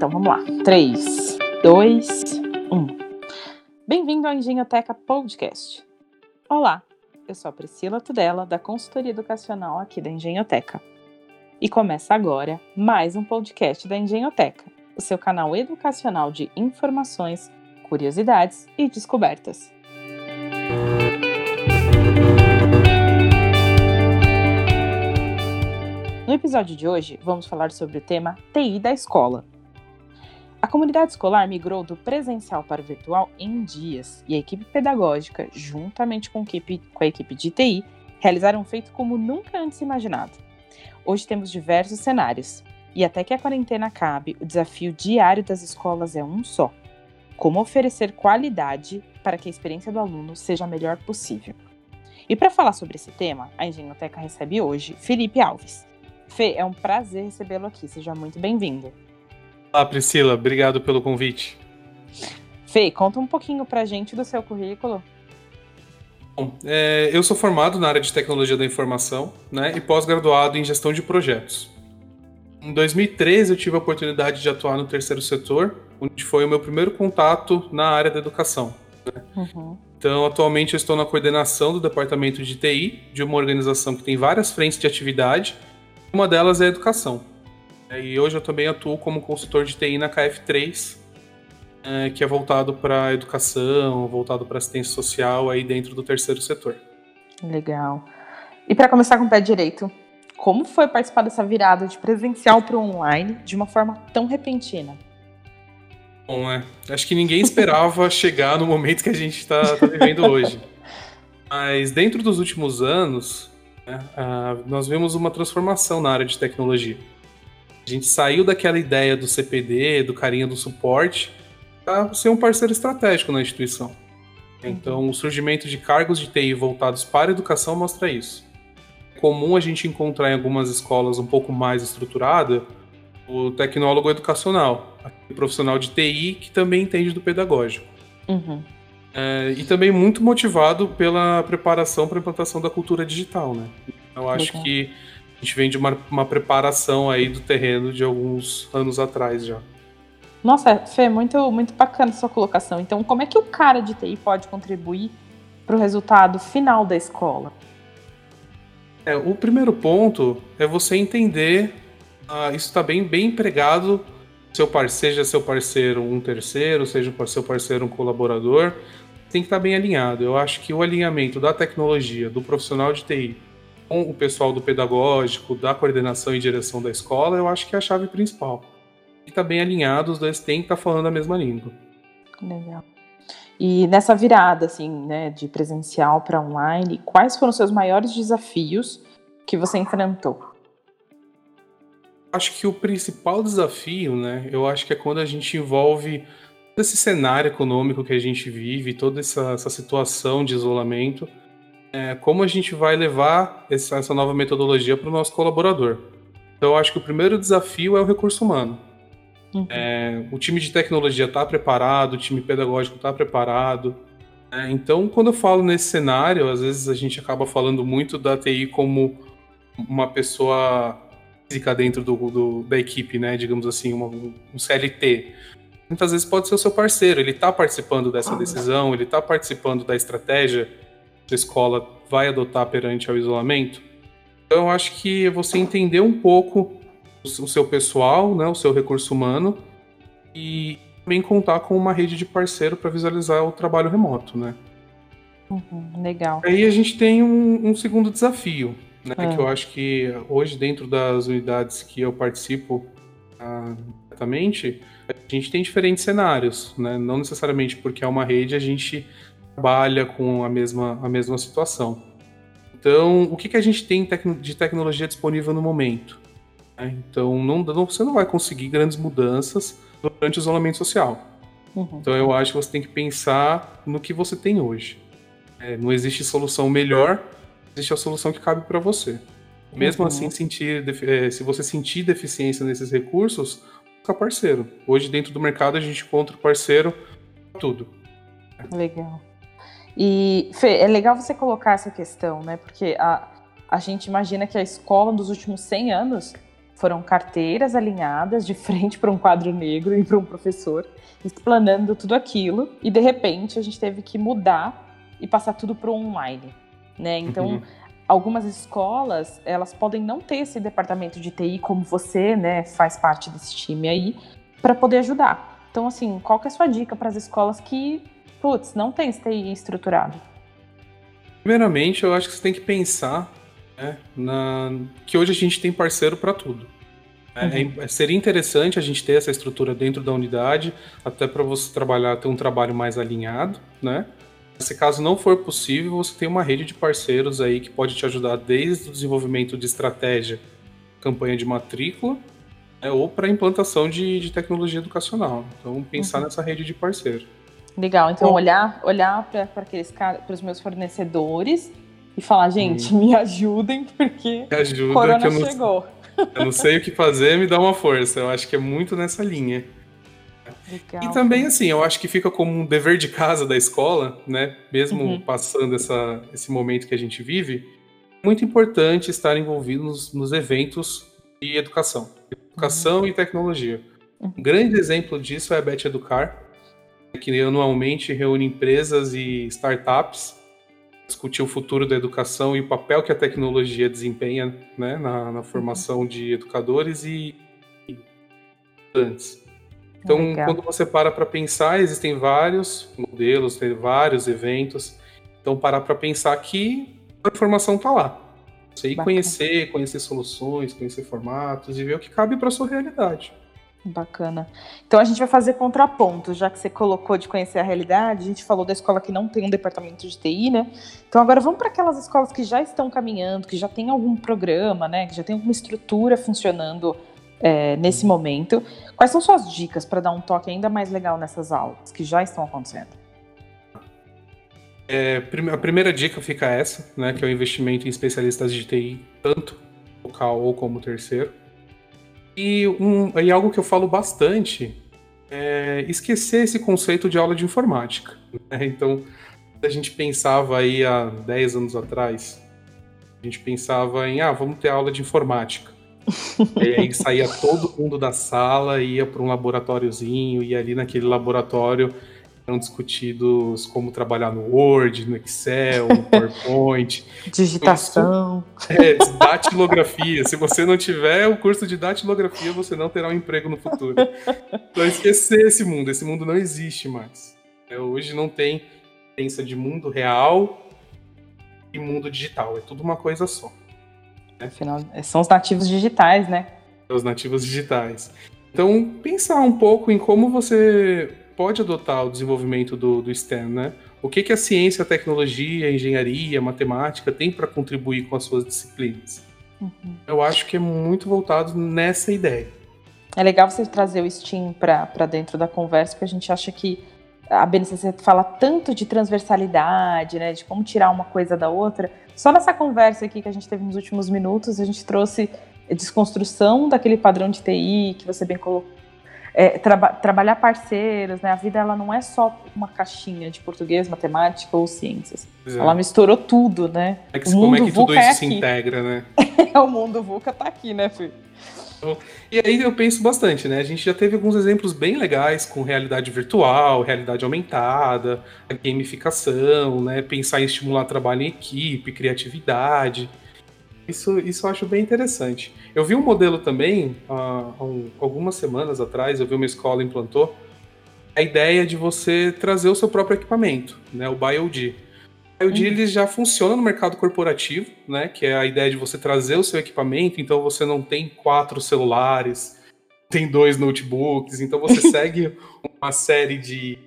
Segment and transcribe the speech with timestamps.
[0.00, 0.38] Então vamos lá.
[0.64, 2.40] 3, 2,
[2.72, 2.86] 1.
[3.86, 5.86] Bem-vindo ao Engenhoteca Podcast.
[6.48, 6.82] Olá,
[7.28, 10.80] eu sou a Priscila Tudela, da consultoria educacional aqui da Engenhoteca.
[11.60, 14.64] E começa agora mais um podcast da Engenhoteca,
[14.96, 17.52] o seu canal educacional de informações,
[17.86, 19.70] curiosidades e descobertas.
[26.26, 29.44] No episódio de hoje, vamos falar sobre o tema TI da escola.
[30.62, 35.48] A comunidade escolar migrou do presencial para o virtual em dias e a equipe pedagógica,
[35.52, 37.84] juntamente com a equipe, com a equipe de TI,
[38.18, 40.32] realizaram um feito como nunca antes imaginado.
[41.04, 42.62] Hoje temos diversos cenários
[42.94, 46.70] e até que a quarentena acabe, o desafio diário das escolas é um só:
[47.38, 51.54] como oferecer qualidade para que a experiência do aluno seja a melhor possível.
[52.28, 55.88] E para falar sobre esse tema, a Engenhoteca recebe hoje Felipe Alves,
[56.30, 57.88] Fê, é um prazer recebê-lo aqui.
[57.88, 58.92] Seja muito bem-vindo.
[59.72, 60.34] Olá, Priscila.
[60.34, 61.56] Obrigado pelo convite.
[62.66, 65.02] Fê, conta um pouquinho pra gente do seu currículo.
[66.36, 70.64] Bom, é, eu sou formado na área de tecnologia da informação né, e pós-graduado em
[70.64, 71.70] gestão de projetos.
[72.60, 76.60] Em 2013, eu tive a oportunidade de atuar no terceiro setor, onde foi o meu
[76.60, 78.74] primeiro contato na área da educação.
[79.06, 79.22] Né?
[79.36, 79.78] Uhum.
[79.98, 84.16] Então, atualmente, eu estou na coordenação do departamento de TI, de uma organização que tem
[84.16, 85.56] várias frentes de atividade
[86.12, 87.22] uma delas é a educação.
[87.90, 90.96] É, e hoje eu também atuo como consultor de TI na KF3,
[91.82, 96.40] é, que é voltado para a educação, voltado para assistência social aí dentro do terceiro
[96.40, 96.76] setor.
[97.42, 98.04] Legal.
[98.68, 99.90] E para começar com o pé direito,
[100.36, 104.96] como foi participar dessa virada de presencial para o online de uma forma tão repentina?
[106.28, 110.24] Bom, é, acho que ninguém esperava chegar no momento que a gente está tá vivendo
[110.24, 110.60] hoje.
[111.48, 113.50] Mas dentro dos últimos anos,
[113.84, 113.98] né?
[114.16, 116.96] Uh, nós vemos uma transformação na área de tecnologia.
[117.86, 121.32] A gente saiu daquela ideia do CPD, do carinho do suporte,
[121.84, 123.94] para ser um parceiro estratégico na instituição.
[124.62, 128.44] Então, o surgimento de cargos de TI voltados para a educação mostra isso.
[129.16, 132.62] É comum a gente encontrar em algumas escolas um pouco mais estruturada
[133.26, 134.98] o tecnólogo educacional,
[135.30, 137.86] o profissional de TI que também entende do pedagógico.
[138.28, 138.62] Uhum.
[139.14, 143.66] É, e também muito motivado pela preparação para a implantação da cultura digital, né?
[144.14, 144.62] Eu acho Legal.
[144.62, 144.90] que
[145.40, 149.58] a gente vem de uma, uma preparação aí do terreno de alguns anos atrás já.
[150.44, 152.78] Nossa, Fê, muito, muito bacana sua colocação.
[152.78, 155.10] Então, como é que o cara de TI pode contribuir
[155.66, 157.52] para o resultado final da escola?
[159.04, 161.74] É, o primeiro ponto é você entender,
[162.28, 164.04] uh, isso está bem, bem empregado,
[164.52, 168.74] seu parceiro, seja seu parceiro um terceiro, seja seu parceiro um colaborador,
[169.30, 170.22] tem que estar bem alinhado.
[170.22, 173.36] Eu acho que o alinhamento da tecnologia, do profissional de TI,
[173.90, 177.78] com o pessoal do pedagógico, da coordenação e direção da escola, eu acho que é
[177.78, 178.62] a chave principal.
[179.26, 181.72] E tá bem alinhado, os dois têm que estar falando a mesma língua.
[182.40, 182.84] Legal.
[183.58, 189.02] E nessa virada, assim, né, de presencial para online, quais foram os seus maiores desafios
[189.44, 190.38] que você enfrentou?
[192.32, 196.24] Acho que o principal desafio, né, eu acho que é quando a gente envolve
[196.76, 201.28] esse cenário econômico que a gente vive, toda essa, essa situação de isolamento,
[201.92, 205.98] é, como a gente vai levar essa, essa nova metodologia para o nosso colaborador.
[206.56, 208.78] Então, eu acho que o primeiro desafio é o recurso humano.
[209.54, 209.66] Uhum.
[209.68, 213.96] É, o time de tecnologia está preparado, o time pedagógico está preparado.
[214.52, 218.36] É, então, quando eu falo nesse cenário, às vezes a gente acaba falando muito da
[218.36, 219.18] TI como
[219.76, 221.00] uma pessoa
[221.48, 223.36] física dentro do, do, da equipe, né?
[223.36, 225.34] Digamos assim, uma, um CLT
[225.90, 229.84] muitas vezes pode ser o seu parceiro, ele está participando dessa decisão, ele está participando
[229.84, 230.68] da estratégia
[231.34, 233.80] a escola vai adotar perante ao isolamento.
[234.46, 236.72] Então, eu acho que você entender um pouco
[237.22, 239.58] o seu pessoal, né, o seu recurso humano,
[240.34, 244.54] e também contar com uma rede de parceiro para visualizar o trabalho remoto, né?
[245.50, 246.40] Uhum, legal.
[246.44, 248.74] Aí a gente tem um, um segundo desafio,
[249.04, 249.26] né, é.
[249.34, 252.86] que eu acho que hoje dentro das unidades que eu participo
[253.38, 253.74] ah,
[254.20, 256.98] diretamente, a gente tem diferentes cenários, né?
[256.98, 259.06] Não necessariamente porque é uma rede a gente
[259.54, 262.02] trabalha com a mesma, a mesma situação.
[262.74, 264.08] Então, o que, que a gente tem
[264.40, 266.18] de tecnologia disponível no momento?
[266.78, 266.96] Né?
[266.98, 271.26] Então, não, não, você não vai conseguir grandes mudanças durante o isolamento social.
[271.76, 271.98] Uhum.
[272.00, 274.98] Então, eu acho que você tem que pensar no que você tem hoje.
[275.58, 277.22] É, não existe solução melhor,
[277.74, 279.20] existe a solução que cabe para você.
[279.72, 280.08] Mesmo uhum.
[280.08, 283.62] assim, sentir, é, se você sentir deficiência nesses recursos,
[283.98, 284.66] buscar parceiro.
[284.86, 286.94] Hoje, dentro do mercado, a gente encontra parceiro
[287.58, 287.86] tudo.
[288.72, 289.20] Legal.
[289.96, 292.56] E, Fê, é legal você colocar essa questão, né?
[292.56, 293.28] Porque a,
[293.68, 296.34] a gente imagina que a escola dos últimos 100 anos
[296.74, 300.86] foram carteiras alinhadas de frente para um quadro negro e para um professor,
[301.22, 305.90] explanando tudo aquilo, e de repente a gente teve que mudar e passar tudo para
[305.90, 306.54] o online,
[306.98, 307.18] né?
[307.18, 307.62] Então, uhum.
[308.08, 313.28] algumas escolas, elas podem não ter esse departamento de TI como você, né, faz parte
[313.28, 314.16] desse time aí,
[314.62, 315.60] para poder ajudar.
[315.70, 318.02] Então, assim, qual que é a sua dica para as escolas que,
[318.40, 320.20] putz, não tem TI estruturado?
[321.42, 323.32] Primeiramente, eu acho que você tem que pensar
[323.76, 324.72] né, na...
[325.06, 326.66] que hoje a gente tem parceiro para tudo.
[327.34, 327.72] É, uhum.
[327.78, 332.16] É, seria interessante a gente ter essa estrutura dentro da unidade, até para você trabalhar,
[332.16, 334.06] ter um trabalho mais alinhado, né?
[334.58, 338.04] Se caso não for possível, você tem uma rede de parceiros aí que pode te
[338.04, 340.38] ajudar desde o desenvolvimento de estratégia,
[341.00, 342.18] campanha de matrícula,
[342.82, 345.46] né, ou para implantação de, de, tecnologia educacional.
[345.58, 346.24] Então, pensar uhum.
[346.24, 347.24] nessa rede de parceiro.
[347.76, 348.10] Legal.
[348.10, 351.72] Então, Bom, olhar, olhar para aqueles para os meus fornecedores
[352.16, 352.98] e falar, gente, hum.
[352.98, 355.86] me ajudem porque me ajuda, corona eu não, chegou.
[356.34, 358.20] Eu não sei o que fazer, me dá uma força.
[358.20, 359.64] Eu acho que é muito nessa linha.
[360.70, 361.02] Legal.
[361.02, 364.56] E também, assim, eu acho que fica como um dever de casa da escola, né?
[364.72, 365.20] Mesmo uhum.
[365.20, 367.66] passando essa, esse momento que a gente vive,
[368.22, 371.06] muito importante estar envolvido nos, nos eventos
[371.40, 372.10] de educação.
[372.30, 373.06] Educação uhum.
[373.06, 373.80] e tecnologia.
[374.20, 374.32] Uhum.
[374.36, 376.49] Um grande exemplo disso é a Bet Educar,
[377.18, 380.40] que anualmente reúne empresas e startups
[381.10, 385.42] discutir o futuro da educação e o papel que a tecnologia desempenha né, na, na
[385.42, 387.34] formação de educadores e
[387.88, 389.42] estudantes.
[390.02, 390.46] Então, Legal.
[390.46, 394.96] quando você para para pensar, existem vários modelos, tem vários eventos.
[395.42, 398.20] Então, parar para pensar que a informação está lá.
[398.74, 399.04] Você ir Bacana.
[399.04, 403.32] conhecer, conhecer soluções, conhecer formatos e ver o que cabe para sua realidade.
[403.82, 404.46] Bacana.
[404.86, 408.26] Então a gente vai fazer contrapontos, já que você colocou de conhecer a realidade, a
[408.26, 410.70] gente falou da escola que não tem um departamento de TI, né?
[411.08, 414.86] Então agora vamos para aquelas escolas que já estão caminhando, que já tem algum programa,
[414.86, 415.06] né?
[415.06, 416.94] Que já tem alguma estrutura funcionando
[417.40, 418.62] é, nesse momento.
[418.94, 422.22] Quais são suas dicas para dar um toque ainda mais legal nessas aulas que já
[422.22, 423.00] estão acontecendo?
[424.86, 425.22] É,
[425.52, 427.14] a primeira dica fica essa, né?
[427.14, 429.58] Que é o investimento em especialistas de TI, tanto
[430.04, 431.39] local ou como terceiro.
[432.36, 434.80] E, um, e algo que eu falo bastante
[435.30, 438.16] é esquecer esse conceito de aula de informática.
[438.50, 438.66] Né?
[438.66, 439.02] Então,
[439.62, 442.40] a gente pensava aí há 10 anos atrás,
[443.22, 445.70] a gente pensava em, ah, vamos ter aula de informática.
[446.60, 451.94] e aí saía todo mundo da sala, ia para um laboratóriozinho, e ali naquele laboratório
[452.50, 457.04] eram discutidos como trabalhar no Word, no Excel, no PowerPoint.
[457.32, 458.44] Digitação.
[458.68, 460.24] é, datilografia.
[460.24, 463.94] Se você não tiver o curso de datilografia, você não terá um emprego no futuro.
[464.70, 465.90] Então esquecer esse mundo.
[465.90, 467.36] Esse mundo não existe mais.
[467.68, 468.62] É, hoje não tem
[469.10, 470.68] diferença de mundo real
[471.72, 472.58] e mundo digital.
[472.58, 473.52] É tudo uma coisa só.
[474.40, 476.46] Afinal, são os nativos digitais, né?
[476.88, 478.10] Os nativos digitais.
[478.52, 483.72] Então, pensar um pouco em como você pode adotar o desenvolvimento do, do STEM, né?
[484.02, 488.14] O que, que a ciência, a tecnologia, a engenharia, a matemática tem para contribuir com
[488.14, 489.24] as suas disciplinas?
[489.58, 489.96] Uhum.
[490.06, 492.46] Eu acho que é muito voltado nessa ideia.
[493.16, 496.84] É legal você trazer o STEAM para dentro da conversa, porque a gente acha que
[497.30, 501.90] a BNCC fala tanto de transversalidade, né, de como tirar uma coisa da outra.
[502.14, 505.30] Só nessa conversa aqui que a gente teve nos últimos minutos, a gente trouxe
[505.70, 508.79] desconstrução daquele padrão de TI que você bem colocou
[509.34, 511.30] é, traba trabalhar parceiros, né?
[511.30, 515.26] A vida ela não é só uma caixinha de português, matemática ou ciências.
[515.46, 515.62] Exato.
[515.62, 516.98] Ela misturou tudo, né?
[517.12, 519.04] É que, como é que tudo isso é se integra, né?
[519.54, 521.12] o mundo VUCA tá aqui, né, filho?
[521.80, 521.96] Então,
[522.30, 523.58] e aí eu penso bastante, né?
[523.58, 529.80] A gente já teve alguns exemplos bem legais com realidade virtual, realidade aumentada, a gamificação,
[529.80, 530.02] né?
[530.02, 533.08] Pensar em estimular trabalho em equipe, criatividade.
[533.90, 535.54] Isso, isso eu acho bem interessante.
[535.74, 537.52] Eu vi um modelo também, há,
[538.00, 540.34] algumas semanas atrás, eu vi uma escola implantou
[541.14, 544.74] a ideia de você trazer o seu próprio equipamento, né, o BioD.
[545.36, 548.96] O BioD ele já funciona no mercado corporativo, né, que é a ideia de você
[548.96, 552.58] trazer o seu equipamento, então você não tem quatro celulares,
[553.08, 555.36] tem dois notebooks, então você segue
[555.80, 556.78] uma série de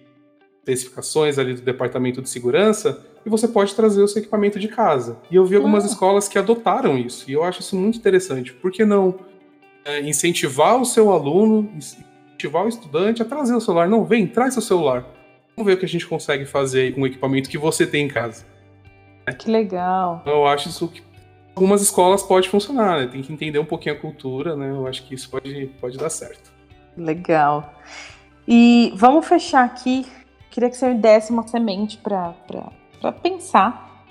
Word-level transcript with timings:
especificações 0.64 1.38
ali 1.38 1.54
do 1.54 1.62
departamento 1.62 2.22
de 2.22 2.30
segurança 2.30 3.06
e 3.26 3.30
você 3.30 3.48
pode 3.48 3.76
trazer 3.76 4.02
o 4.02 4.08
seu 4.08 4.22
equipamento 4.22 4.58
de 4.58 4.68
casa. 4.68 5.18
E 5.30 5.36
eu 5.36 5.46
vi 5.46 5.56
algumas 5.56 5.84
ah. 5.84 5.88
escolas 5.88 6.28
que 6.28 6.40
adotaram 6.40 6.98
isso, 6.98 7.30
e 7.30 7.34
eu 7.34 7.44
acho 7.44 7.62
isso 7.62 7.76
muito 7.76 7.98
interessante. 7.98 8.54
Por 8.54 8.72
que 8.72 8.86
não 8.86 9.20
é, 9.86 10.02
incentivar 10.02 10.82
o 10.82 10.86
seu 10.86 11.12
aluno, 11.12 11.70
incentivar 11.76 12.66
o 12.66 12.70
estudante 12.70 13.22
a 13.22 13.26
trazer 13.26 13.54
o 13.54 13.62
celular? 13.62 13.88
Não, 13.88 14.06
vem, 14.06 14.26
traz 14.26 14.54
seu 14.54 14.62
celular. 14.62 15.06
Vamos 15.56 15.68
ver 15.68 15.78
o 15.78 15.80
que 15.80 15.86
a 15.86 15.90
gente 15.90 16.08
consegue 16.08 16.46
fazer 16.46 16.96
com 16.96 17.02
o 17.02 17.08
equipamento 17.08 17.50
que 17.50 17.58
você 17.58 17.86
tem 17.86 18.06
em 18.06 18.10
casa. 18.10 18.46
Que 19.38 19.50
legal. 19.50 20.24
Eu 20.26 20.46
acho 20.46 20.70
isso 20.70 20.88
que 20.88 21.02
algumas 21.56 21.82
escolas 21.82 22.24
pode 22.24 22.50
funcionar, 22.50 23.00
né? 23.00 23.08
Tem 23.08 23.22
que 23.22 23.32
entender 23.32 23.60
um 23.60 23.66
pouquinho 23.66 23.96
a 23.96 23.98
cultura, 23.98 24.56
né? 24.56 24.72
Eu 24.72 24.88
acho 24.88 25.04
que 25.08 25.14
isso 25.14 25.30
pode, 25.30 25.68
pode 25.80 25.98
dar 25.98 26.10
certo. 26.10 26.52
Legal. 26.98 27.74
E 28.48 28.92
vamos 28.96 29.26
fechar 29.26 29.64
aqui. 29.64 30.06
Queria 30.54 30.70
que 30.70 30.78
você 30.78 30.88
me 30.94 31.00
desse 31.00 31.32
uma 31.32 31.48
semente 31.48 31.98
para 31.98 32.36
pensar, 33.24 34.06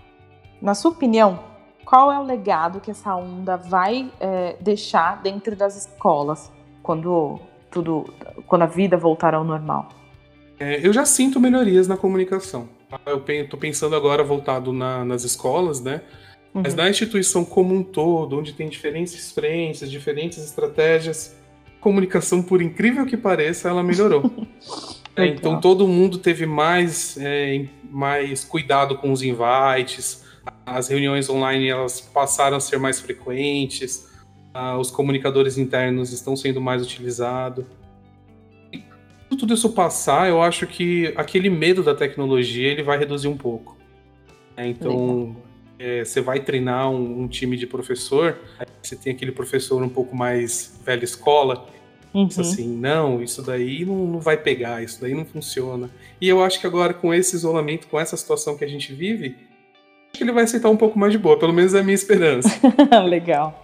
na 0.61 0.75
sua 0.75 0.90
opinião, 0.90 1.38
qual 1.84 2.11
é 2.11 2.18
o 2.18 2.25
legado 2.25 2.80
que 2.80 2.90
essa 2.90 3.14
onda 3.14 3.56
vai 3.56 4.11
é, 4.18 4.56
deixar 4.61 5.22
dentro 5.22 5.54
das 5.54 5.76
escolas 5.76 6.50
quando 6.82 7.38
tudo, 7.70 8.12
quando 8.49 8.62
a 8.62 8.66
vida 8.66 8.96
voltar 8.96 9.37
ao 9.37 9.44
normal? 9.44 9.90
É, 10.58 10.84
eu 10.84 10.92
já 10.92 11.04
sinto 11.04 11.38
melhorias 11.38 11.87
na 11.87 11.96
comunicação. 11.96 12.68
Eu 13.06 13.25
estou 13.25 13.58
pensando 13.58 13.94
agora 13.94 14.25
voltado 14.25 14.72
na, 14.72 15.04
nas 15.04 15.22
escolas, 15.22 15.80
né? 15.80 16.02
Uhum. 16.52 16.62
Mas 16.64 16.75
na 16.75 16.90
instituição 16.90 17.44
como 17.44 17.72
um 17.72 17.84
todo, 17.84 18.37
onde 18.37 18.52
tem 18.52 18.68
diferentes 18.68 19.30
frentes, 19.30 19.88
diferentes 19.88 20.38
estratégias, 20.38 21.37
comunicação, 21.80 22.42
por 22.42 22.61
incrível 22.61 23.06
que 23.06 23.16
pareça, 23.16 23.68
ela 23.68 23.84
melhorou. 23.84 24.28
é, 25.16 25.26
então 25.26 25.61
todo 25.61 25.87
mundo 25.87 26.19
teve 26.19 26.47
mais, 26.47 27.16
é, 27.19 27.66
mais 27.90 28.45
cuidado 28.45 28.97
com 28.97 29.12
os 29.12 29.23
invites, 29.23 30.25
as 30.64 30.88
reuniões 30.88 31.28
online 31.28 31.69
elas 31.69 32.00
passaram 32.00 32.57
a 32.57 32.61
ser 32.61 32.78
mais 32.78 33.00
frequentes, 33.00 34.09
uh, 34.54 34.78
os 34.78 34.90
comunicadores 34.90 35.59
internos 35.59 36.12
estão 36.12 36.37
sendo 36.37 36.61
mais 36.61 36.83
utilizados. 36.83 37.64
Se 38.73 39.37
tudo 39.38 39.54
isso 39.54 39.71
passar, 39.71 40.28
eu 40.28 40.42
acho 40.42 40.66
que 40.66 41.12
aquele 41.16 41.49
medo 41.49 41.83
da 41.83 41.95
tecnologia 41.95 42.69
ele 42.69 42.83
vai 42.83 42.99
reduzir 42.99 43.28
um 43.28 43.37
pouco. 43.37 43.76
É, 44.57 44.66
então, 44.66 45.35
é, 45.78 46.04
você 46.04 46.21
vai 46.21 46.40
treinar 46.40 46.90
um, 46.90 47.23
um, 47.23 47.28
time 47.28 47.57
de 47.57 47.66
professor, 47.66 48.38
você 48.83 48.95
tem 48.95 49.12
aquele 49.14 49.33
professor 49.33 49.83
um 49.83 49.88
pouco 49.88 50.14
mais 50.14 50.78
velha 50.85 51.04
escola, 51.04 51.66
uhum. 52.14 52.28
assim, 52.38 52.69
não, 52.69 53.23
isso 53.23 53.42
daí 53.42 53.85
não, 53.85 54.07
não 54.07 54.21
vai 54.21 54.37
pegar, 54.37 54.83
isso 54.83 55.00
daí 55.00 55.14
não 55.14 55.25
funciona. 55.25 55.90
E 56.21 56.28
eu 56.28 56.42
acho 56.42 56.61
que 56.61 56.66
agora, 56.66 56.92
com 56.92 57.12
esse 57.12 57.35
isolamento, 57.35 57.87
com 57.88 57.99
essa 57.99 58.16
situação 58.16 58.57
que 58.57 58.64
a 58.64 58.69
gente 58.69 58.92
vive, 58.92 59.37
que 60.12 60.23
ele 60.23 60.33
vai 60.33 60.45
aceitar 60.45 60.69
um 60.69 60.76
pouco 60.76 60.99
mais 60.99 61.12
de 61.12 61.19
boa, 61.19 61.38
pelo 61.38 61.52
menos 61.52 61.75
é 61.75 61.81
a 61.81 61.83
minha 61.83 61.95
esperança. 61.95 62.50
Legal. 63.04 63.62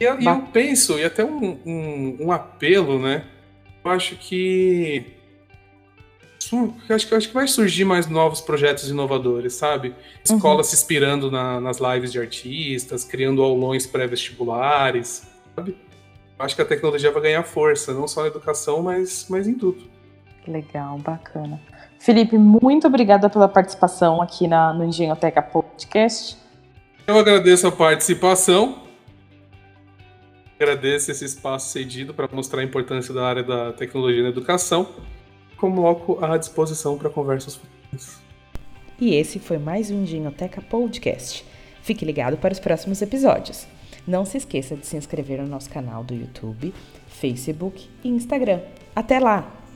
E 0.00 0.04
eu, 0.04 0.18
eu, 0.20 0.42
penso, 0.52 0.98
e 0.98 1.04
até 1.04 1.24
um, 1.24 1.58
um, 1.66 2.16
um, 2.20 2.32
apelo, 2.32 3.00
né? 3.00 3.24
Eu 3.84 3.90
acho 3.90 4.14
que. 4.16 5.04
Eu 6.52 6.94
acho, 6.94 7.08
que 7.08 7.14
acho 7.14 7.28
que 7.28 7.34
vai 7.34 7.46
surgir 7.46 7.84
mais 7.84 8.06
novos 8.06 8.40
projetos 8.40 8.88
inovadores, 8.88 9.54
sabe? 9.54 9.94
Escolas 10.24 10.68
uhum. 10.68 10.70
se 10.70 10.76
inspirando 10.76 11.30
na, 11.30 11.60
nas 11.60 11.78
lives 11.78 12.12
de 12.12 12.18
artistas, 12.18 13.04
criando 13.04 13.42
aulões 13.42 13.86
pré-vestibulares, 13.86 15.26
sabe? 15.54 15.76
Acho 16.38 16.54
que 16.54 16.62
a 16.62 16.64
tecnologia 16.64 17.10
vai 17.10 17.22
ganhar 17.22 17.42
força, 17.42 17.92
não 17.92 18.06
só 18.06 18.22
na 18.22 18.28
educação, 18.28 18.82
mas, 18.82 19.26
mas 19.28 19.48
em 19.48 19.54
tudo. 19.54 19.82
Legal, 20.46 20.96
bacana. 20.98 21.60
Felipe, 21.98 22.38
muito 22.38 22.86
obrigada 22.86 23.28
pela 23.28 23.48
participação 23.48 24.22
aqui 24.22 24.46
na, 24.46 24.72
no 24.72 24.84
Engenhoteca 24.84 25.42
Podcast. 25.42 26.38
Eu 27.06 27.18
agradeço 27.18 27.66
a 27.66 27.72
participação. 27.72 28.82
Agradeço 30.58 31.10
esse 31.10 31.24
espaço 31.24 31.70
cedido 31.70 32.14
para 32.14 32.28
mostrar 32.32 32.60
a 32.60 32.64
importância 32.64 33.12
da 33.12 33.26
área 33.26 33.42
da 33.42 33.72
tecnologia 33.72 34.22
na 34.22 34.28
educação. 34.28 34.88
Coloco 35.56 36.24
à 36.24 36.36
disposição 36.36 36.96
para 36.96 37.10
conversas 37.10 37.56
futuras. 37.56 38.20
E 39.00 39.14
esse 39.14 39.38
foi 39.38 39.58
mais 39.58 39.90
um 39.90 40.02
Engenhoteca 40.02 40.60
Podcast. 40.62 41.44
Fique 41.82 42.04
ligado 42.04 42.36
para 42.36 42.52
os 42.52 42.60
próximos 42.60 43.00
episódios. 43.02 43.66
Não 44.06 44.24
se 44.24 44.38
esqueça 44.38 44.76
de 44.76 44.86
se 44.86 44.96
inscrever 44.96 45.40
no 45.42 45.48
nosso 45.48 45.68
canal 45.68 46.02
do 46.02 46.14
YouTube, 46.14 46.72
Facebook 47.08 47.88
e 48.02 48.08
Instagram. 48.08 48.60
Até 48.94 49.18
lá! 49.18 49.67